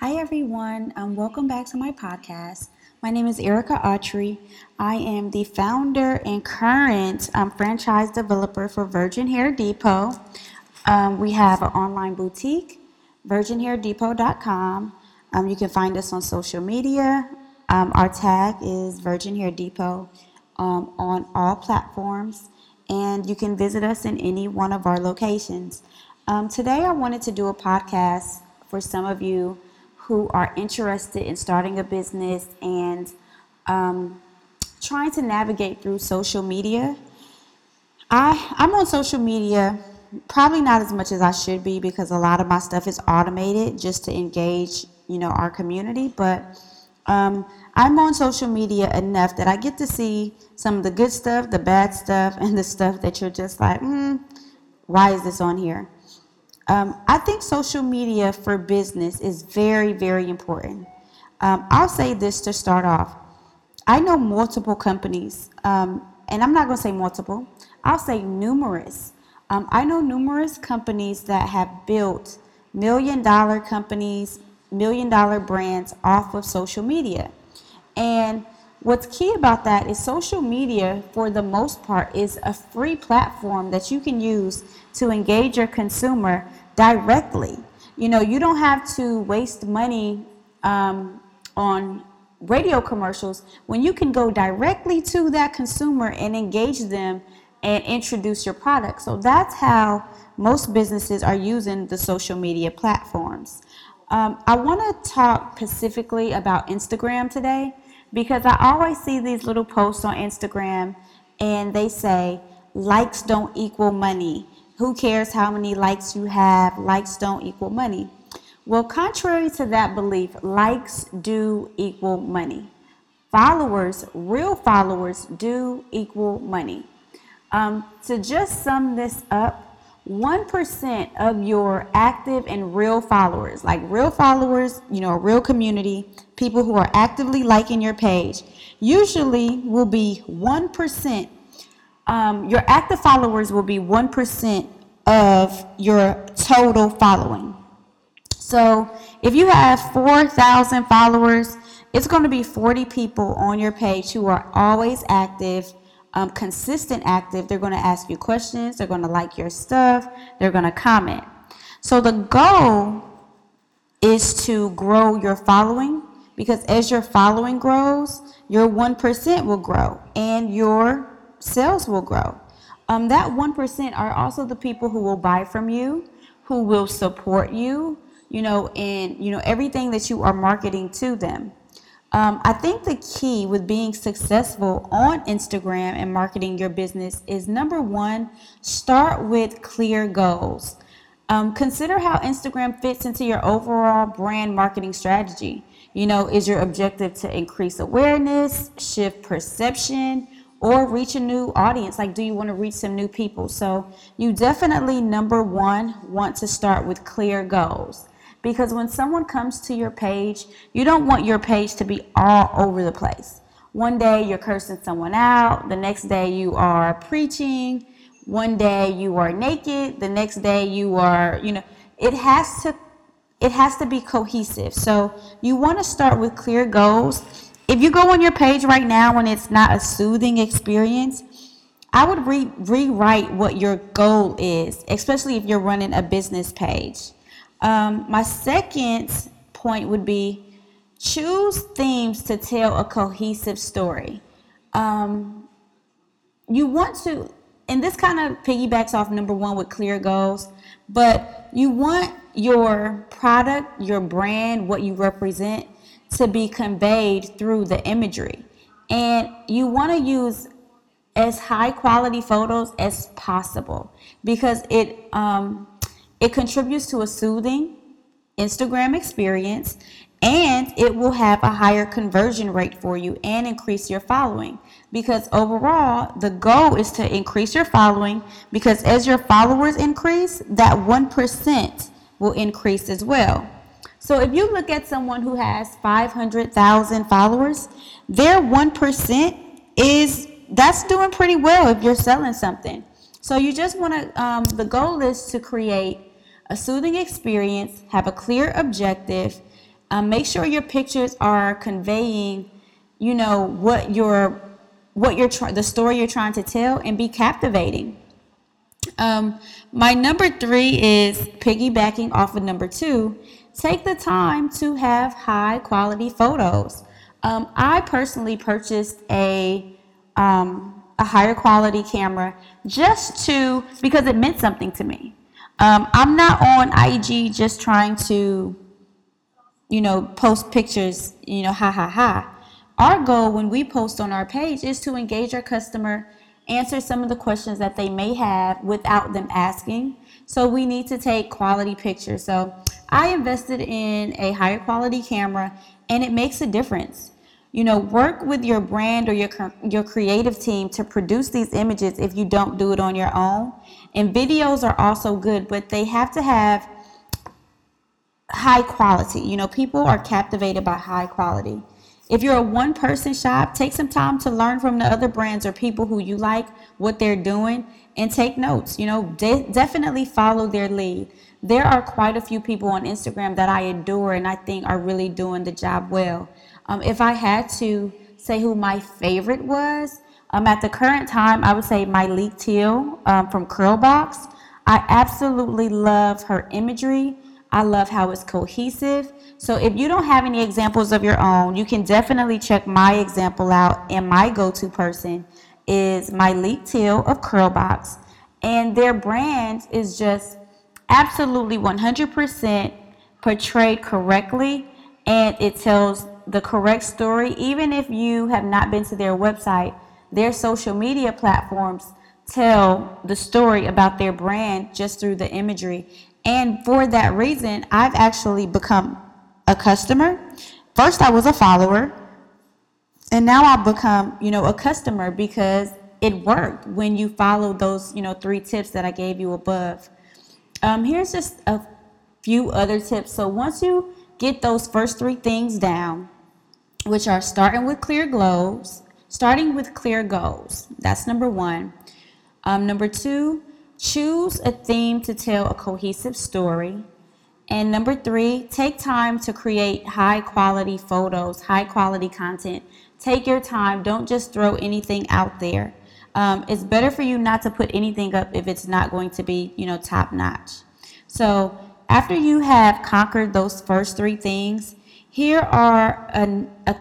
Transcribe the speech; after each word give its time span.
Hi, 0.00 0.16
everyone. 0.16 0.92
Um, 0.94 1.16
welcome 1.16 1.48
back 1.48 1.64
to 1.68 1.78
my 1.78 1.90
podcast. 1.90 2.68
My 3.02 3.08
name 3.08 3.26
is 3.26 3.40
Erica 3.40 3.80
Autry. 3.82 4.36
I 4.78 4.96
am 4.96 5.30
the 5.30 5.44
founder 5.44 6.20
and 6.26 6.44
current 6.44 7.30
um, 7.32 7.50
franchise 7.50 8.10
developer 8.10 8.68
for 8.68 8.84
Virgin 8.84 9.26
Hair 9.26 9.52
Depot. 9.52 10.12
Um, 10.84 11.18
we 11.18 11.32
have 11.32 11.62
an 11.62 11.68
online 11.68 12.12
boutique, 12.12 12.78
virginhairdepot.com. 13.26 14.92
Um, 15.32 15.48
you 15.48 15.56
can 15.56 15.70
find 15.70 15.96
us 15.96 16.12
on 16.12 16.20
social 16.20 16.60
media. 16.60 17.30
Um, 17.70 17.90
our 17.94 18.10
tag 18.10 18.56
is 18.60 19.00
Virgin 19.00 19.34
Hair 19.34 19.52
Depot 19.52 20.10
um, 20.58 20.92
on 20.98 21.26
all 21.34 21.56
platforms, 21.56 22.50
and 22.90 23.26
you 23.26 23.34
can 23.34 23.56
visit 23.56 23.82
us 23.82 24.04
in 24.04 24.18
any 24.18 24.46
one 24.46 24.74
of 24.74 24.84
our 24.84 25.00
locations. 25.00 25.82
Um, 26.28 26.50
today, 26.50 26.84
I 26.84 26.92
wanted 26.92 27.22
to 27.22 27.32
do 27.32 27.46
a 27.46 27.54
podcast 27.54 28.40
for 28.68 28.78
some 28.78 29.06
of 29.06 29.22
you 29.22 29.56
who 30.06 30.28
are 30.28 30.52
interested 30.56 31.22
in 31.22 31.36
starting 31.36 31.78
a 31.78 31.84
business 31.84 32.46
and 32.62 33.12
um, 33.66 34.22
trying 34.80 35.10
to 35.10 35.22
navigate 35.22 35.82
through 35.82 35.98
social 35.98 36.42
media. 36.42 36.96
I, 38.10 38.54
I'm 38.56 38.72
on 38.74 38.86
social 38.86 39.18
media 39.18 39.78
probably 40.28 40.60
not 40.60 40.82
as 40.82 40.92
much 40.92 41.12
as 41.12 41.20
I 41.20 41.30
should 41.30 41.64
be 41.64 41.80
because 41.80 42.10
a 42.10 42.18
lot 42.18 42.40
of 42.40 42.46
my 42.46 42.58
stuff 42.58 42.86
is 42.86 43.00
automated 43.08 43.78
just 43.78 44.04
to 44.04 44.12
engage, 44.12 44.86
you 45.08 45.18
know, 45.18 45.28
our 45.30 45.50
community. 45.50 46.08
But 46.08 46.60
um, 47.06 47.44
I'm 47.74 47.98
on 47.98 48.14
social 48.14 48.48
media 48.48 48.90
enough 48.96 49.36
that 49.36 49.46
I 49.48 49.56
get 49.56 49.78
to 49.78 49.86
see 49.86 50.34
some 50.56 50.76
of 50.76 50.82
the 50.82 50.90
good 50.90 51.12
stuff, 51.12 51.50
the 51.50 51.58
bad 51.58 51.94
stuff, 51.94 52.36
and 52.40 52.56
the 52.56 52.64
stuff 52.64 53.00
that 53.02 53.20
you're 53.20 53.30
just 53.30 53.60
like, 53.60 53.80
hmm, 53.80 54.16
why 54.86 55.12
is 55.12 55.22
this 55.24 55.40
on 55.40 55.56
here? 55.56 55.88
Um, 56.68 57.00
I 57.06 57.18
think 57.18 57.42
social 57.42 57.82
media 57.82 58.32
for 58.32 58.58
business 58.58 59.20
is 59.20 59.42
very, 59.42 59.92
very 59.92 60.28
important. 60.28 60.86
Um, 61.40 61.66
I'll 61.70 61.88
say 61.88 62.14
this 62.14 62.40
to 62.42 62.52
start 62.52 62.84
off. 62.84 63.16
I 63.86 64.00
know 64.00 64.16
multiple 64.16 64.74
companies, 64.74 65.50
um, 65.62 66.02
and 66.28 66.42
I'm 66.42 66.52
not 66.52 66.66
going 66.66 66.76
to 66.76 66.82
say 66.82 66.92
multiple, 66.92 67.46
I'll 67.84 67.98
say 67.98 68.20
numerous. 68.22 69.12
Um, 69.48 69.68
I 69.70 69.84
know 69.84 70.00
numerous 70.00 70.58
companies 70.58 71.22
that 71.24 71.48
have 71.48 71.68
built 71.86 72.38
million 72.74 73.22
dollar 73.22 73.60
companies, 73.60 74.40
million 74.72 75.08
dollar 75.08 75.38
brands 75.38 75.94
off 76.02 76.34
of 76.34 76.44
social 76.44 76.82
media. 76.82 77.30
And 77.96 78.44
what's 78.86 79.06
key 79.18 79.34
about 79.34 79.64
that 79.64 79.90
is 79.90 79.98
social 79.98 80.40
media, 80.40 81.02
for 81.10 81.28
the 81.28 81.42
most 81.42 81.82
part, 81.82 82.14
is 82.14 82.38
a 82.44 82.52
free 82.52 82.94
platform 82.94 83.68
that 83.72 83.90
you 83.90 83.98
can 83.98 84.20
use 84.20 84.62
to 84.94 85.10
engage 85.10 85.56
your 85.56 85.66
consumer 85.66 86.46
directly. 86.76 87.58
You 87.96 88.08
know, 88.08 88.20
you 88.20 88.38
don't 88.38 88.58
have 88.58 88.88
to 88.94 89.22
waste 89.22 89.66
money 89.66 90.24
um, 90.62 91.20
on 91.56 92.04
radio 92.40 92.80
commercials 92.80 93.42
when 93.66 93.82
you 93.82 93.92
can 93.92 94.12
go 94.12 94.30
directly 94.30 95.02
to 95.02 95.30
that 95.30 95.52
consumer 95.52 96.12
and 96.12 96.36
engage 96.36 96.78
them 96.84 97.22
and 97.64 97.82
introduce 97.82 98.46
your 98.46 98.54
product. 98.54 99.02
So 99.02 99.16
that's 99.16 99.56
how 99.56 100.04
most 100.36 100.72
businesses 100.72 101.24
are 101.24 101.34
using 101.34 101.88
the 101.88 101.98
social 101.98 102.38
media 102.38 102.70
platforms. 102.70 103.62
Um, 104.12 104.38
I 104.46 104.54
want 104.54 104.80
to 104.80 105.10
talk 105.10 105.56
specifically 105.56 106.30
about 106.32 106.68
Instagram 106.68 107.28
today 107.28 107.74
because 108.12 108.44
I 108.44 108.56
always 108.60 108.98
see 109.02 109.20
these 109.20 109.44
little 109.44 109.64
posts 109.64 110.04
on 110.04 110.16
Instagram 110.16 110.96
and 111.40 111.74
they 111.74 111.88
say, 111.88 112.40
likes 112.74 113.22
don't 113.22 113.56
equal 113.56 113.92
money. 113.92 114.46
Who 114.78 114.94
cares 114.94 115.32
how 115.32 115.50
many 115.50 115.74
likes 115.74 116.14
you 116.14 116.24
have? 116.24 116.78
Likes 116.78 117.16
don't 117.16 117.42
equal 117.44 117.70
money. 117.70 118.10
Well, 118.66 118.84
contrary 118.84 119.48
to 119.50 119.66
that 119.66 119.94
belief, 119.94 120.36
likes 120.42 121.04
do 121.20 121.70
equal 121.76 122.18
money. 122.18 122.68
Followers, 123.30 124.04
real 124.12 124.54
followers, 124.54 125.26
do 125.36 125.84
equal 125.92 126.40
money. 126.40 126.84
Um, 127.52 127.84
to 128.06 128.18
just 128.18 128.64
sum 128.64 128.96
this 128.96 129.22
up, 129.30 129.78
1% 130.08 131.10
of 131.18 131.42
your 131.42 131.88
active 131.94 132.44
and 132.46 132.74
real 132.74 133.00
followers, 133.00 133.64
like 133.64 133.80
real 133.84 134.10
followers, 134.10 134.80
you 134.90 135.00
know, 135.00 135.10
a 135.10 135.18
real 135.18 135.40
community, 135.40 136.08
people 136.36 136.62
who 136.62 136.74
are 136.74 136.90
actively 136.94 137.42
liking 137.42 137.82
your 137.82 137.94
page, 137.94 138.42
usually 138.80 139.58
will 139.64 139.86
be 139.86 140.22
1% 140.28 141.28
um, 142.06 142.48
your 142.48 142.62
active 142.68 143.00
followers 143.00 143.52
will 143.52 143.62
be 143.62 143.78
1% 143.78 144.68
of 145.06 145.66
your 145.78 146.24
total 146.36 146.90
following. 146.90 147.54
So 148.36 148.88
if 149.22 149.34
you 149.34 149.48
have 149.48 149.80
4,000 149.92 150.84
followers, 150.84 151.56
it's 151.92 152.06
going 152.06 152.22
to 152.22 152.28
be 152.28 152.42
40 152.42 152.84
people 152.84 153.34
on 153.34 153.58
your 153.58 153.72
page 153.72 154.12
who 154.12 154.26
are 154.26 154.48
always 154.54 155.02
active, 155.08 155.72
um, 156.14 156.30
consistent 156.30 157.02
active. 157.06 157.48
They're 157.48 157.58
going 157.58 157.72
to 157.72 157.78
ask 157.78 158.08
you 158.08 158.16
questions, 158.16 158.76
they're 158.76 158.86
going 158.86 159.02
to 159.02 159.08
like 159.08 159.36
your 159.36 159.50
stuff, 159.50 160.08
they're 160.38 160.52
going 160.52 160.64
to 160.64 160.72
comment. 160.72 161.24
So 161.80 162.00
the 162.00 162.12
goal 162.12 163.02
is 164.00 164.44
to 164.46 164.70
grow 164.70 165.16
your 165.16 165.34
following 165.34 166.02
because 166.36 166.64
as 166.64 166.90
your 166.90 167.02
following 167.02 167.58
grows, 167.58 168.20
your 168.48 168.68
1% 168.68 169.44
will 169.44 169.56
grow 169.56 170.00
and 170.14 170.54
your 170.54 171.18
sales 171.38 171.88
will 171.88 172.02
grow. 172.02 172.40
Um, 172.88 173.08
that 173.08 173.30
1% 173.30 173.98
are 173.98 174.12
also 174.12 174.44
the 174.44 174.54
people 174.54 174.88
who 174.88 175.02
will 175.02 175.16
buy 175.16 175.44
from 175.44 175.68
you, 175.68 176.08
who 176.44 176.62
will 176.62 176.86
support 176.86 177.52
you, 177.52 177.98
you 178.28 178.42
know, 178.42 178.68
and, 178.68 179.22
you 179.22 179.30
know, 179.30 179.40
everything 179.44 179.90
that 179.90 180.08
you 180.08 180.22
are 180.22 180.32
marketing 180.32 180.90
to 180.90 181.16
them. 181.16 181.52
Um, 182.12 182.40
I 182.44 182.52
think 182.52 182.84
the 182.84 182.96
key 182.96 183.46
with 183.46 183.66
being 183.66 183.92
successful 183.92 184.88
on 184.92 185.24
Instagram 185.24 185.94
and 185.94 186.12
marketing 186.12 186.56
your 186.56 186.68
business 186.68 187.22
is 187.26 187.48
number 187.48 187.82
one, 187.82 188.30
start 188.60 189.24
with 189.24 189.60
clear 189.60 190.06
goals. 190.06 190.76
Um, 191.28 191.54
consider 191.54 191.98
how 191.98 192.18
Instagram 192.18 192.80
fits 192.80 193.04
into 193.04 193.24
your 193.24 193.44
overall 193.44 194.06
brand 194.06 194.54
marketing 194.54 194.92
strategy. 194.92 195.64
You 195.96 196.06
know, 196.06 196.26
is 196.26 196.46
your 196.46 196.60
objective 196.60 197.14
to 197.14 197.34
increase 197.34 197.80
awareness, 197.80 198.70
shift 198.76 199.22
perception, 199.22 200.28
or 200.60 200.86
reach 200.86 201.14
a 201.14 201.20
new 201.20 201.52
audience? 201.56 201.98
Like 201.98 202.14
do 202.14 202.22
you 202.22 202.34
want 202.34 202.48
to 202.48 202.52
reach 202.52 202.74
some 202.74 202.94
new 202.94 203.08
people? 203.08 203.48
So 203.48 203.90
you 204.18 204.34
definitely 204.34 205.00
number 205.00 205.42
one 205.42 205.94
want 206.06 206.36
to 206.36 206.46
start 206.46 206.86
with 206.86 207.02
clear 207.06 207.42
goals. 207.42 208.10
Because 208.42 208.74
when 208.74 208.90
someone 208.90 209.24
comes 209.24 209.58
to 209.62 209.74
your 209.74 209.90
page 209.90 210.44
you 210.74 210.84
don't 210.84 211.06
want 211.06 211.24
your 211.24 211.38
page 211.38 211.76
to 211.76 211.84
be 211.84 212.02
all 212.14 212.50
over 212.54 212.84
the 212.84 212.92
place. 212.92 213.40
One 213.72 213.96
day 213.96 214.22
you're 214.22 214.36
cursing 214.36 214.80
someone 214.82 215.14
out 215.14 215.70
the 215.70 215.76
next 215.76 216.10
day 216.10 216.30
you 216.30 216.54
are 216.56 216.92
preaching 216.92 217.86
one 218.26 218.58
day 218.58 218.90
you 218.92 219.16
are 219.16 219.32
naked 219.32 219.98
the 219.98 220.08
next 220.10 220.42
day 220.42 220.66
you 220.66 220.96
are 220.96 221.40
you 221.42 221.52
know 221.52 221.62
it 221.96 222.12
has 222.12 222.62
to 222.64 222.74
it 223.40 223.52
has 223.52 223.76
to 223.76 223.86
be 223.86 224.00
cohesive 224.00 224.72
so 224.72 225.12
you 225.40 225.56
want 225.56 225.78
to 225.78 225.84
start 225.84 226.18
with 226.18 226.34
clear 226.34 226.64
goals 226.64 227.46
if 227.68 227.82
you 227.82 227.90
go 227.90 228.10
on 228.12 228.20
your 228.20 228.32
page 228.32 228.64
right 228.64 228.84
now 228.84 229.18
and 229.18 229.28
it's 229.28 229.50
not 229.50 229.74
a 229.74 229.80
soothing 229.80 230.38
experience, 230.38 231.24
I 231.92 232.04
would 232.04 232.26
re- 232.26 232.50
rewrite 232.58 233.32
what 233.32 233.56
your 233.56 233.76
goal 233.76 234.36
is, 234.38 234.84
especially 234.88 235.36
if 235.36 235.44
you're 235.44 235.60
running 235.60 235.92
a 235.92 236.02
business 236.02 236.52
page. 236.52 237.10
Um, 237.62 238.06
my 238.08 238.22
second 238.22 239.10
point 239.52 239.88
would 239.88 240.04
be 240.04 240.44
choose 240.98 241.62
themes 241.74 242.22
to 242.24 242.36
tell 242.36 242.76
a 242.78 242.84
cohesive 242.84 243.58
story. 243.58 244.20
Um, 244.72 245.48
you 246.48 246.66
want 246.66 246.96
to, 247.04 247.32
and 247.68 247.82
this 247.82 247.96
kind 247.96 248.20
of 248.20 248.42
piggybacks 248.44 248.94
off 248.94 249.10
number 249.10 249.32
one 249.32 249.56
with 249.56 249.68
clear 249.68 249.98
goals, 249.98 250.48
but 250.88 251.48
you 251.52 251.70
want 251.70 252.14
your 252.34 253.06
product, 253.10 253.80
your 253.80 254.00
brand, 254.00 254.68
what 254.68 254.82
you 254.82 254.94
represent 254.94 255.66
to 256.10 256.28
be 256.28 256.48
conveyed 256.48 257.36
through 257.38 257.64
the 257.64 257.84
imagery. 257.86 258.44
And 258.88 259.28
you 259.48 259.66
want 259.66 259.90
to 259.92 259.98
use 259.98 260.48
as 261.16 261.38
high 261.38 261.70
quality 261.70 262.20
photos 262.20 262.72
as 262.78 263.06
possible 263.16 263.92
because 264.22 264.62
it 264.70 265.08
um, 265.12 265.66
it 266.20 266.32
contributes 266.32 266.86
to 266.86 267.00
a 267.00 267.06
soothing 267.06 267.76
Instagram 268.38 268.94
experience 268.96 269.78
and 270.22 270.72
it 270.76 270.94
will 270.94 271.12
have 271.12 271.42
a 271.42 271.50
higher 271.50 271.84
conversion 271.84 272.50
rate 272.50 272.74
for 272.80 272.96
you 272.96 273.18
and 273.22 273.46
increase 273.46 273.90
your 273.90 274.00
following. 274.00 274.58
Because 274.92 275.28
overall 275.32 276.12
the 276.18 276.30
goal 276.30 276.76
is 276.76 276.90
to 276.92 277.14
increase 277.14 277.54
your 277.54 277.64
following. 277.64 278.22
Because 278.50 278.82
as 278.82 279.06
your 279.06 279.18
followers 279.18 279.76
increase 279.76 280.42
that 280.48 280.76
1% 280.76 281.90
will 282.18 282.32
increase 282.32 282.88
as 282.88 283.04
well. 283.04 283.48
So 283.98 284.20
if 284.20 284.32
you 284.32 284.50
look 284.52 284.70
at 284.70 284.86
someone 284.86 285.22
who 285.22 285.34
has 285.34 285.76
500,000 285.82 287.04
followers, 287.04 287.68
their 288.08 288.40
1% 288.40 289.60
is 289.76 290.28
that's 290.48 290.84
doing 290.84 291.10
pretty 291.10 291.36
well 291.36 291.68
if 291.68 291.82
you're 291.82 291.94
selling 291.94 292.32
something. 292.32 292.84
So 293.20 293.36
you 293.36 293.52
just 293.52 293.78
want 293.78 293.92
to, 293.94 294.22
um, 294.22 294.44
the 294.44 294.64
goal 294.64 295.02
is 295.02 295.26
to 295.26 295.40
create 295.40 295.98
a 296.48 296.56
soothing 296.56 296.94
experience, 296.94 297.82
have 297.90 298.06
a 298.06 298.12
clear 298.12 298.52
objective, 298.54 299.40
Um, 299.90 300.08
make 300.08 300.26
sure 300.26 300.44
your 300.44 300.62
pictures 300.62 301.16
are 301.20 301.54
conveying, 301.54 302.50
you 302.98 303.14
know, 303.14 303.42
what 303.42 303.94
your 303.94 304.40
what 304.94 305.16
you're 305.18 305.28
trying, 305.28 305.54
the 305.54 305.62
story 305.62 305.98
you're 305.98 306.06
trying 306.06 306.32
to 306.32 306.42
tell, 306.42 306.78
and 306.78 306.96
be 306.96 307.08
captivating. 307.08 307.96
Um, 308.98 309.38
my 309.72 309.92
number 309.92 310.30
three 310.30 310.80
is 310.82 311.18
piggybacking 311.18 312.12
off 312.12 312.34
of 312.34 312.42
number 312.42 312.66
two. 312.66 313.18
Take 313.54 313.84
the 313.84 313.94
time 313.94 314.48
to 314.54 314.74
have 314.74 315.12
high 315.12 315.58
quality 315.58 316.08
photos. 316.08 316.84
Um, 317.22 317.48
I 317.56 317.80
personally 317.82 318.36
purchased 318.36 319.00
a 319.10 319.76
um, 320.16 320.82
a 320.98 321.04
higher 321.04 321.34
quality 321.34 321.82
camera 321.82 322.34
just 322.66 323.26
to 323.26 323.62
because 323.82 324.06
it 324.06 324.16
meant 324.16 324.40
something 324.40 324.72
to 324.72 324.84
me. 324.84 325.14
Um, 325.58 325.88
I'm 325.92 326.16
not 326.16 326.40
on 326.42 326.70
IG 326.92 327.32
just 327.32 327.60
trying 327.60 327.96
to, 328.08 328.54
you 329.68 329.80
know, 329.80 330.02
post 330.02 330.50
pictures, 330.50 331.14
you 331.26 331.42
know, 331.42 331.52
ha 331.52 331.70
ha 331.70 331.88
ha. 331.88 332.32
Our 332.78 333.02
goal 333.02 333.32
when 333.32 333.48
we 333.48 333.64
post 333.64 334.00
on 334.00 334.12
our 334.12 334.26
page 334.26 334.62
is 334.62 334.80
to 334.80 334.96
engage 334.96 335.34
our 335.34 335.42
customer, 335.42 336.08
answer 336.48 336.80
some 336.80 337.02
of 337.02 337.08
the 337.08 337.16
questions 337.16 337.58
that 337.58 337.74
they 337.74 337.88
may 337.88 338.14
have 338.14 338.62
without 338.62 339.12
them 339.12 339.26
asking. 339.30 339.96
So 340.26 340.46
we 340.46 340.66
need 340.66 340.86
to 340.88 340.98
take 340.98 341.30
quality 341.30 341.74
pictures. 341.74 342.22
So 342.22 342.54
I 342.90 343.08
invested 343.08 343.60
in 343.60 344.14
a 344.18 344.32
higher 344.32 344.58
quality 344.58 345.02
camera 345.02 345.52
and 345.88 346.04
it 346.04 346.12
makes 346.12 346.40
a 346.40 346.46
difference. 346.46 347.12
You 347.52 347.64
know, 347.64 347.78
work 347.78 348.22
with 348.22 348.44
your 348.44 348.60
brand 348.60 349.08
or 349.08 349.14
your 349.14 349.30
your 349.64 349.82
creative 349.82 350.38
team 350.38 350.68
to 350.70 350.84
produce 350.84 351.30
these 351.30 351.54
images 351.54 351.98
if 351.98 352.14
you 352.14 352.26
don't 352.26 352.58
do 352.58 352.72
it 352.72 352.80
on 352.80 352.94
your 352.94 353.14
own. 353.16 353.52
And 353.94 354.14
videos 354.14 354.62
are 354.62 354.78
also 354.78 355.16
good, 355.16 355.48
but 355.48 355.70
they 355.70 355.84
have 355.84 356.12
to 356.12 356.22
have 356.22 356.68
high 358.46 358.62
quality. 358.62 359.18
You 359.18 359.36
know, 359.36 359.48
people 359.48 359.80
are 359.80 359.98
captivated 359.98 360.62
by 360.62 360.74
high 360.74 361.06
quality. 361.06 361.60
If 362.08 362.22
you're 362.22 362.36
a 362.36 362.42
one 362.62 362.74
person 362.74 363.12
shop, 363.12 363.54
take 363.54 363.72
some 363.72 363.88
time 363.88 364.20
to 364.20 364.30
learn 364.30 364.60
from 364.60 364.78
the 364.78 364.84
other 364.84 365.08
brands 365.08 365.44
or 365.44 365.50
people 365.50 365.84
who 365.84 365.98
you 365.98 366.16
like, 366.16 366.46
what 366.78 367.00
they're 367.00 367.16
doing, 367.16 367.66
and 367.96 368.08
take 368.08 368.38
notes. 368.38 368.78
You 368.78 368.86
know, 368.86 369.02
de- 369.16 369.48
definitely 369.50 370.04
follow 370.04 370.46
their 370.46 370.68
lead. 370.68 371.08
There 371.42 371.64
are 371.64 371.82
quite 371.82 372.16
a 372.16 372.20
few 372.20 372.40
people 372.40 372.68
on 372.68 372.84
Instagram 372.84 373.34
that 373.34 373.48
I 373.48 373.62
adore 373.62 374.14
and 374.14 374.28
I 374.28 374.36
think 374.36 374.64
are 374.64 374.78
really 374.78 375.08
doing 375.08 375.42
the 375.42 375.50
job 375.50 375.90
well. 375.90 376.28
Um, 376.66 376.82
if 376.82 377.00
I 377.00 377.14
had 377.14 377.48
to 377.58 377.92
say 378.16 378.40
who 378.40 378.54
my 378.54 378.78
favorite 378.78 379.42
was, 379.42 380.02
um, 380.30 380.46
at 380.46 380.60
the 380.60 380.68
current 380.68 381.08
time, 381.08 381.42
I 381.42 381.52
would 381.52 381.64
say 381.64 381.84
Myleik 381.84 382.34
Teele 382.34 383.00
um, 383.08 383.28
from 383.28 383.44
Curlbox. 383.46 384.32
I 384.68 384.84
absolutely 384.88 385.68
love 385.68 386.22
her 386.22 386.48
imagery. 386.52 387.16
I 387.56 387.62
love 387.62 387.88
how 387.88 388.10
it's 388.10 388.22
cohesive. 388.22 389.14
So 389.38 389.56
if 389.56 389.74
you 389.74 389.88
don't 389.88 390.04
have 390.04 390.26
any 390.26 390.42
examples 390.42 390.92
of 390.92 391.02
your 391.02 391.18
own, 391.18 391.56
you 391.56 391.64
can 391.64 391.84
definitely 391.84 392.38
check 392.38 392.66
my 392.66 392.96
example 392.96 393.50
out. 393.50 393.90
And 393.90 394.06
my 394.10 394.28
go-to 394.28 394.68
person 394.68 395.24
is 395.66 396.10
Myleik 396.10 396.70
Teele 396.70 397.02
of 397.08 397.22
Curlbox. 397.22 397.96
And 398.42 398.76
their 398.76 398.92
brand 398.92 399.62
is 399.70 399.98
just 399.98 400.36
absolutely 400.90 401.56
100% 401.56 402.74
portrayed 403.22 403.80
correctly. 403.80 404.66
And 405.06 405.34
it 405.40 405.56
tells 405.56 406.06
the 406.26 406.42
correct 406.42 406.82
story, 406.82 407.30
even 407.38 407.72
if 407.72 407.88
you 407.88 408.26
have 408.26 408.44
not 408.44 408.70
been 408.70 408.84
to 408.84 408.96
their 408.96 409.16
website, 409.16 409.74
their 410.12 410.30
social 410.30 410.74
media 410.74 411.10
platforms 411.10 411.94
tell 412.26 413.00
the 413.04 413.16
story 413.16 413.64
about 413.64 413.96
their 413.96 414.12
brand 414.12 414.74
just 414.74 415.00
through 415.00 415.14
the 415.14 415.30
imagery. 415.30 415.88
And 416.26 416.64
for 416.64 416.88
that 416.88 417.14
reason, 417.14 417.64
I've 417.70 417.94
actually 417.94 418.46
become 418.46 418.98
a 419.46 419.54
customer. 419.54 420.20
First, 420.74 421.00
I 421.00 421.08
was 421.08 421.24
a 421.24 421.32
follower, 421.32 421.92
and 423.12 423.24
now 423.24 423.44
I've 423.44 423.64
become, 423.64 424.18
you 424.20 424.32
know, 424.32 424.44
a 424.46 424.52
customer 424.52 425.12
because 425.12 425.70
it 426.00 426.12
worked 426.12 426.66
when 426.66 426.96
you 426.96 427.08
follow 427.08 427.52
those, 427.52 427.94
you 427.94 428.02
know, 428.02 428.12
three 428.12 428.40
tips 428.40 428.70
that 428.70 428.84
I 428.84 428.90
gave 428.90 429.20
you 429.20 429.32
above. 429.32 429.88
Um, 430.62 430.84
here's 430.84 431.12
just 431.12 431.40
a 431.46 431.60
few 432.22 432.50
other 432.50 432.80
tips. 432.80 433.12
So 433.12 433.28
once 433.28 433.62
you 433.62 433.94
get 434.18 434.42
those 434.42 434.66
first 434.66 434.98
three 434.98 435.14
things 435.14 435.58
down, 435.58 436.08
which 436.84 437.06
are 437.06 437.20
starting 437.20 437.66
with 437.66 437.80
clear 437.80 438.04
goals, 438.04 438.82
starting 439.08 439.54
with 439.54 439.74
clear 439.74 440.02
goals. 440.02 440.66
That's 440.80 441.06
number 441.06 441.28
one. 441.28 441.72
Um, 442.44 442.66
number 442.66 442.88
two, 442.88 443.42
choose 443.92 444.40
a 444.40 444.50
theme 444.50 445.00
to 445.02 445.14
tell 445.14 445.46
a 445.46 445.54
cohesive 445.54 446.16
story. 446.16 446.82
And 447.48 447.70
number 447.70 447.94
three, 447.94 448.48
take 448.50 448.78
time 448.78 449.20
to 449.20 449.32
create 449.32 449.86
high 449.86 450.20
quality 450.20 450.76
photos, 450.76 451.42
high 451.42 451.64
quality 451.64 452.08
content. 452.08 452.64
Take 452.98 453.26
your 453.26 453.40
time. 453.40 453.84
Don't 453.84 454.08
just 454.08 454.32
throw 454.32 454.56
anything 454.56 455.08
out 455.10 455.38
there. 455.38 455.72
Um, 456.16 456.44
it's 456.48 456.64
better 456.64 456.90
for 456.90 457.02
you 457.02 457.18
not 457.18 457.42
to 457.42 457.50
put 457.50 457.70
anything 457.74 458.14
up 458.14 458.30
if 458.34 458.48
it's 458.48 458.66
not 458.66 458.90
going 458.90 459.10
to 459.10 459.22
be, 459.22 459.54
you 459.56 459.66
know, 459.66 459.76
top 459.76 460.12
notch. 460.12 460.50
So 461.06 461.56
after 461.88 462.14
you 462.14 462.40
have 462.40 462.82
conquered 462.82 463.32
those 463.32 463.60
first 463.60 463.96
three 463.96 464.16
things, 464.16 464.74
here 465.08 465.40
are 465.40 466.10
an, 466.14 466.50
a, 466.66 466.74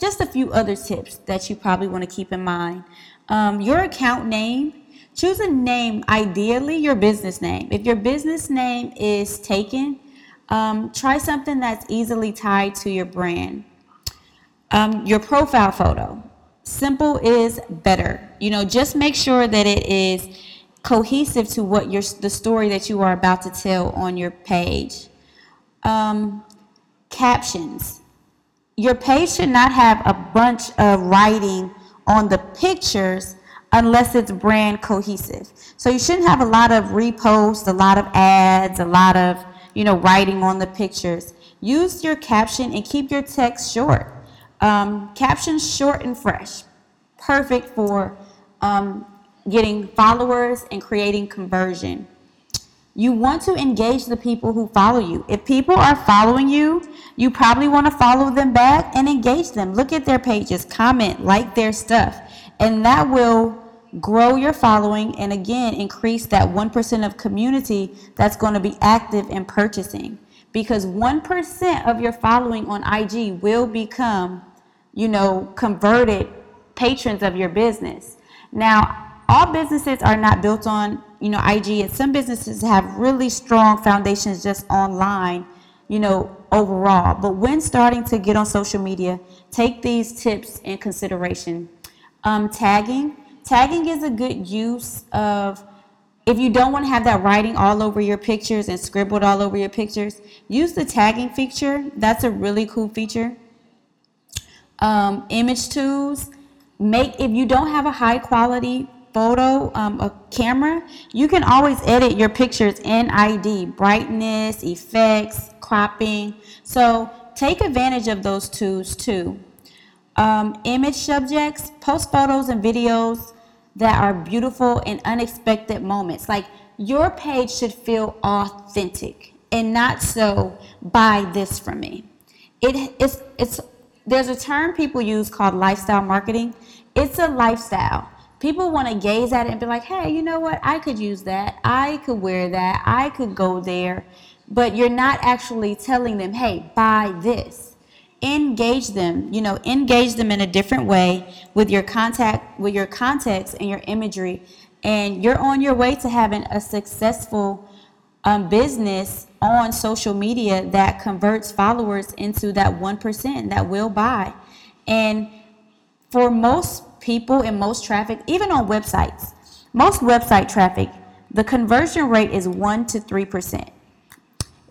just 0.00 0.20
a 0.20 0.26
few 0.26 0.52
other 0.52 0.76
tips 0.76 1.18
that 1.26 1.48
you 1.48 1.56
probably 1.56 1.88
want 1.88 2.02
to 2.02 2.10
keep 2.10 2.32
in 2.32 2.42
mind. 2.42 2.84
Um, 3.28 3.60
your 3.60 3.80
account 3.80 4.26
name, 4.26 4.74
choose 5.14 5.40
a 5.40 5.50
name, 5.50 6.04
ideally 6.08 6.76
your 6.76 6.94
business 6.94 7.40
name. 7.40 7.68
If 7.70 7.84
your 7.84 7.96
business 7.96 8.50
name 8.50 8.92
is 8.96 9.38
taken, 9.38 9.98
um, 10.48 10.92
try 10.92 11.18
something 11.18 11.60
that's 11.60 11.84
easily 11.88 12.32
tied 12.32 12.74
to 12.76 12.90
your 12.90 13.04
brand. 13.04 13.64
Um, 14.70 15.06
your 15.06 15.20
profile 15.20 15.72
photo, 15.72 16.22
simple 16.62 17.18
is 17.18 17.60
better. 17.68 18.28
You 18.40 18.50
know, 18.50 18.64
just 18.64 18.96
make 18.96 19.14
sure 19.14 19.46
that 19.46 19.66
it 19.66 19.86
is 19.86 20.28
cohesive 20.82 21.48
to 21.48 21.64
what 21.64 21.90
your 21.90 22.02
the 22.20 22.30
story 22.30 22.68
that 22.68 22.88
you 22.88 23.00
are 23.00 23.12
about 23.12 23.42
to 23.42 23.50
tell 23.50 23.90
on 23.90 24.16
your 24.16 24.30
page. 24.30 25.08
Um, 25.82 26.44
captions. 27.10 28.00
Your 28.78 28.94
page 28.94 29.30
should 29.30 29.48
not 29.48 29.72
have 29.72 30.02
a 30.04 30.12
bunch 30.12 30.70
of 30.78 31.00
writing 31.00 31.74
on 32.06 32.28
the 32.28 32.36
pictures 32.36 33.36
unless 33.72 34.14
it's 34.14 34.30
brand 34.30 34.82
cohesive. 34.82 35.50
So 35.78 35.88
you 35.88 35.98
shouldn't 35.98 36.28
have 36.28 36.42
a 36.42 36.44
lot 36.44 36.70
of 36.70 36.84
reposts, 36.86 37.66
a 37.68 37.72
lot 37.72 37.96
of 37.96 38.06
ads, 38.12 38.78
a 38.78 38.84
lot 38.84 39.16
of, 39.16 39.42
you 39.72 39.84
know, 39.84 39.96
writing 39.96 40.42
on 40.42 40.58
the 40.58 40.66
pictures. 40.66 41.32
Use 41.62 42.04
your 42.04 42.16
caption 42.16 42.74
and 42.74 42.84
keep 42.84 43.10
your 43.10 43.22
text 43.22 43.72
short. 43.72 44.12
Um, 44.60 45.10
captions 45.14 45.74
short 45.74 46.02
and 46.02 46.16
fresh. 46.16 46.64
Perfect 47.16 47.68
for 47.68 48.14
um, 48.60 49.06
getting 49.48 49.88
followers 49.88 50.66
and 50.70 50.82
creating 50.82 51.28
conversion. 51.28 52.06
You 52.98 53.12
want 53.12 53.42
to 53.42 53.54
engage 53.54 54.06
the 54.06 54.16
people 54.16 54.54
who 54.54 54.68
follow 54.68 55.00
you. 55.00 55.22
If 55.28 55.44
people 55.44 55.74
are 55.74 55.94
following 55.94 56.48
you, 56.48 56.82
you 57.16 57.30
probably 57.30 57.68
want 57.68 57.84
to 57.84 57.92
follow 57.92 58.34
them 58.34 58.54
back 58.54 58.96
and 58.96 59.06
engage 59.06 59.52
them. 59.52 59.74
Look 59.74 59.92
at 59.92 60.06
their 60.06 60.18
pages, 60.18 60.64
comment, 60.64 61.22
like 61.22 61.54
their 61.54 61.74
stuff. 61.74 62.18
And 62.58 62.82
that 62.86 63.06
will 63.06 63.62
grow 64.00 64.36
your 64.36 64.54
following 64.54 65.14
and 65.18 65.30
again 65.30 65.74
increase 65.74 66.24
that 66.26 66.48
1% 66.48 67.06
of 67.06 67.18
community 67.18 67.94
that's 68.14 68.34
going 68.34 68.54
to 68.54 68.60
be 68.60 68.78
active 68.80 69.28
in 69.28 69.44
purchasing. 69.44 70.18
Because 70.52 70.86
1% 70.86 71.86
of 71.86 72.00
your 72.00 72.12
following 72.12 72.66
on 72.66 72.82
IG 72.82 73.42
will 73.42 73.66
become, 73.66 74.40
you 74.94 75.08
know, 75.08 75.52
converted 75.54 76.28
patrons 76.74 77.22
of 77.22 77.36
your 77.36 77.50
business. 77.50 78.16
Now, 78.52 79.05
all 79.28 79.52
businesses 79.52 80.02
are 80.02 80.16
not 80.16 80.42
built 80.42 80.66
on 80.66 81.02
you 81.20 81.28
know 81.28 81.40
IG, 81.44 81.68
and 81.80 81.92
some 81.92 82.12
businesses 82.12 82.62
have 82.62 82.84
really 82.96 83.28
strong 83.28 83.82
foundations 83.82 84.42
just 84.42 84.68
online, 84.70 85.46
you 85.88 85.98
know, 85.98 86.36
overall. 86.52 87.20
But 87.20 87.36
when 87.36 87.60
starting 87.60 88.04
to 88.04 88.18
get 88.18 88.36
on 88.36 88.46
social 88.46 88.80
media, 88.80 89.18
take 89.50 89.82
these 89.82 90.22
tips 90.22 90.60
in 90.64 90.78
consideration. 90.78 91.68
Um, 92.24 92.48
tagging, 92.48 93.16
tagging 93.44 93.88
is 93.88 94.02
a 94.02 94.10
good 94.10 94.46
use 94.46 95.04
of. 95.12 95.62
If 96.26 96.40
you 96.40 96.50
don't 96.50 96.72
want 96.72 96.84
to 96.84 96.88
have 96.88 97.04
that 97.04 97.22
writing 97.22 97.56
all 97.56 97.80
over 97.80 98.00
your 98.00 98.18
pictures 98.18 98.68
and 98.68 98.80
scribbled 98.80 99.22
all 99.22 99.40
over 99.40 99.56
your 99.56 99.68
pictures, 99.68 100.20
use 100.48 100.72
the 100.72 100.84
tagging 100.84 101.28
feature. 101.30 101.84
That's 101.96 102.24
a 102.24 102.30
really 102.32 102.66
cool 102.66 102.88
feature. 102.88 103.36
Um, 104.80 105.24
image 105.28 105.68
tools. 105.68 106.30
Make 106.80 107.20
if 107.20 107.30
you 107.30 107.46
don't 107.46 107.68
have 107.68 107.86
a 107.86 107.92
high 107.92 108.18
quality 108.18 108.88
photo, 109.16 109.72
um, 109.74 109.98
a 109.98 110.12
camera, 110.30 110.82
you 111.14 111.26
can 111.26 111.42
always 111.42 111.80
edit 111.86 112.18
your 112.18 112.28
pictures 112.28 112.78
in 112.80 113.08
IG, 113.10 113.74
brightness, 113.74 114.62
effects, 114.62 115.54
cropping. 115.60 116.34
So 116.64 117.08
take 117.34 117.62
advantage 117.62 118.08
of 118.08 118.22
those 118.22 118.50
tools 118.50 118.94
too. 118.94 119.40
Um, 120.16 120.60
image 120.64 120.96
subjects, 120.96 121.70
post 121.80 122.12
photos 122.12 122.50
and 122.50 122.62
videos 122.62 123.32
that 123.74 123.98
are 124.02 124.12
beautiful 124.12 124.82
and 124.84 125.00
unexpected 125.06 125.82
moments. 125.82 126.28
Like 126.28 126.44
your 126.76 127.08
page 127.08 127.50
should 127.50 127.72
feel 127.72 128.18
authentic 128.22 129.32
and 129.50 129.72
not 129.72 130.02
so 130.02 130.58
buy 130.82 131.26
this 131.32 131.58
from 131.58 131.80
me. 131.80 132.04
it 132.60 132.94
it's 132.98 133.16
it's 133.38 133.60
there's 134.06 134.28
a 134.28 134.36
term 134.36 134.74
people 134.74 135.00
use 135.00 135.30
called 135.30 135.54
lifestyle 135.54 136.02
marketing. 136.02 136.54
It's 136.94 137.18
a 137.18 137.28
lifestyle. 137.28 138.10
People 138.38 138.70
want 138.70 138.88
to 138.88 138.94
gaze 138.94 139.32
at 139.32 139.46
it 139.46 139.50
and 139.52 139.60
be 139.60 139.66
like, 139.66 139.84
"Hey, 139.84 140.10
you 140.10 140.22
know 140.22 140.40
what? 140.40 140.60
I 140.62 140.78
could 140.78 140.98
use 140.98 141.22
that. 141.22 141.58
I 141.64 141.98
could 141.98 142.20
wear 142.20 142.48
that. 142.50 142.82
I 142.84 143.10
could 143.10 143.34
go 143.34 143.60
there." 143.60 144.04
But 144.48 144.76
you're 144.76 144.88
not 144.88 145.18
actually 145.22 145.74
telling 145.74 146.18
them, 146.18 146.34
"Hey, 146.34 146.70
buy 146.74 147.14
this." 147.20 147.72
Engage 148.22 148.88
them, 148.88 149.28
you 149.32 149.42
know, 149.42 149.58
engage 149.64 150.14
them 150.14 150.32
in 150.32 150.40
a 150.40 150.46
different 150.46 150.84
way 150.86 151.34
with 151.54 151.68
your 151.70 151.82
contact 151.82 152.58
with 152.58 152.74
your 152.74 152.86
context 152.86 153.54
and 153.60 153.68
your 153.68 153.82
imagery 153.86 154.42
and 154.86 155.22
you're 155.22 155.38
on 155.38 155.60
your 155.60 155.74
way 155.74 155.96
to 155.96 156.08
having 156.08 156.44
a 156.44 156.60
successful 156.60 157.68
um, 158.24 158.48
business 158.48 159.26
on 159.42 159.72
social 159.72 160.14
media 160.14 160.64
that 160.70 161.00
converts 161.00 161.50
followers 161.50 162.12
into 162.12 162.52
that 162.52 162.72
1% 162.80 163.50
that 163.50 163.68
will 163.68 163.88
buy. 163.88 164.32
And 164.86 165.28
for 166.10 166.30
most 166.30 166.84
people 167.06 167.42
and 167.42 167.56
most 167.56 167.84
traffic, 167.84 168.18
even 168.26 168.50
on 168.50 168.66
websites, 168.66 169.32
most 169.72 170.00
website 170.00 170.52
traffic, 170.52 170.90
the 171.30 171.44
conversion 171.44 172.08
rate 172.08 172.32
is 172.32 172.48
1 172.48 172.86
to 172.86 172.98
3%. 172.98 173.68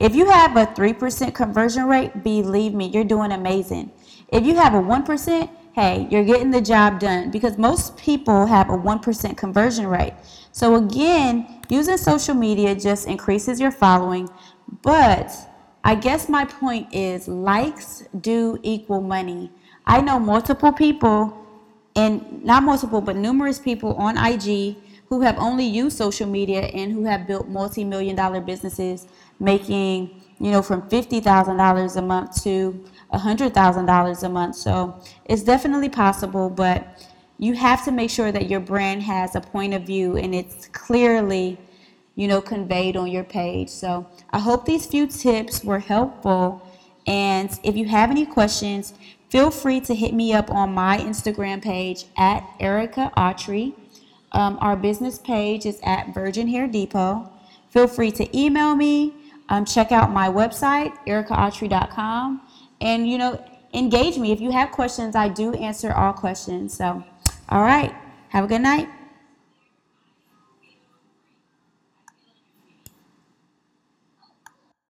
If 0.01 0.13
you 0.13 0.25
have 0.29 0.57
a 0.57 0.65
3% 0.65 1.33
conversion 1.33 1.85
rate, 1.85 2.23
believe 2.25 2.73
me, 2.73 2.87
you're 2.87 3.05
doing 3.05 3.31
amazing. 3.31 3.89
If 4.33 4.45
you 4.45 4.53
have 4.55 4.73
a 4.73 4.81
1%, 4.81 5.49
hey, 5.75 6.07
you're 6.11 6.25
getting 6.25 6.51
the 6.51 6.59
job 6.59 6.99
done 6.99 7.31
because 7.31 7.57
most 7.57 7.95
people 7.95 8.45
have 8.45 8.69
a 8.69 8.77
1% 8.77 9.37
conversion 9.37 9.87
rate. 9.87 10.13
So, 10.51 10.75
again, 10.75 11.61
using 11.69 11.95
social 11.95 12.35
media 12.35 12.75
just 12.75 13.07
increases 13.07 13.61
your 13.61 13.71
following, 13.71 14.27
but 14.81 15.31
I 15.85 15.95
guess 15.95 16.27
my 16.27 16.43
point 16.43 16.93
is 16.93 17.29
likes 17.29 18.03
do 18.19 18.59
equal 18.61 18.99
money. 18.99 19.51
I 19.85 20.01
know 20.01 20.19
multiple 20.19 20.73
people, 20.73 21.44
and 21.95 22.43
not 22.43 22.63
multiple, 22.63 23.01
but 23.01 23.15
numerous 23.15 23.59
people 23.59 23.95
on 23.95 24.17
IG 24.17 24.75
who 25.07 25.21
have 25.21 25.37
only 25.37 25.65
used 25.65 25.97
social 25.97 26.27
media 26.27 26.61
and 26.61 26.91
who 26.91 27.05
have 27.05 27.27
built 27.27 27.47
multi-million 27.47 28.15
dollar 28.15 28.41
businesses 28.41 29.07
making, 29.39 30.21
you 30.39 30.51
know, 30.51 30.61
from 30.61 30.81
$50,000 30.89 31.95
a 31.95 32.01
month 32.01 32.43
to 32.43 32.83
$100,000 33.13 34.23
a 34.23 34.29
month. 34.29 34.55
So 34.55 34.99
it's 35.25 35.43
definitely 35.43 35.89
possible, 35.89 36.49
but 36.49 37.07
you 37.37 37.53
have 37.53 37.83
to 37.85 37.91
make 37.91 38.09
sure 38.09 38.31
that 38.31 38.49
your 38.49 38.59
brand 38.59 39.03
has 39.03 39.35
a 39.35 39.41
point 39.41 39.73
of 39.73 39.83
view 39.83 40.17
and 40.17 40.33
it's 40.33 40.67
clearly, 40.67 41.57
you 42.15 42.27
know, 42.27 42.41
conveyed 42.41 42.97
on 42.97 43.07
your 43.07 43.23
page. 43.23 43.69
So 43.69 44.07
I 44.31 44.39
hope 44.39 44.65
these 44.65 44.85
few 44.85 45.05
tips 45.07 45.63
were 45.63 45.79
helpful. 45.79 46.67
And 47.07 47.57
if 47.63 47.75
you 47.75 47.85
have 47.85 48.09
any 48.09 48.25
questions, 48.25 48.93
feel 49.29 49.51
free 49.51 49.79
to 49.81 49.95
hit 49.95 50.13
me 50.13 50.33
up 50.33 50.49
on 50.51 50.73
my 50.73 50.97
Instagram 50.97 51.61
page 51.61 52.05
at 52.17 52.47
Erica 52.59 53.11
Autry. 53.17 53.73
Um, 54.31 54.57
our 54.61 54.75
business 54.75 55.17
page 55.17 55.65
is 55.65 55.79
at 55.83 56.13
Virgin 56.13 56.47
Hair 56.47 56.67
Depot. 56.67 57.31
Feel 57.69 57.87
free 57.87 58.11
to 58.11 58.37
email 58.37 58.75
me. 58.75 59.13
Um, 59.49 59.65
check 59.65 59.91
out 59.91 60.11
my 60.11 60.27
website, 60.27 60.93
ericaautry.com. 61.05 62.41
And, 62.81 63.09
you 63.09 63.17
know, 63.17 63.43
engage 63.73 64.17
me. 64.17 64.31
If 64.31 64.41
you 64.41 64.51
have 64.51 64.71
questions, 64.71 65.15
I 65.15 65.29
do 65.29 65.53
answer 65.53 65.91
all 65.93 66.13
questions. 66.13 66.75
So, 66.75 67.03
all 67.49 67.61
right. 67.61 67.93
Have 68.29 68.43
a 68.43 68.47
good 68.47 68.61
night. 68.61 68.89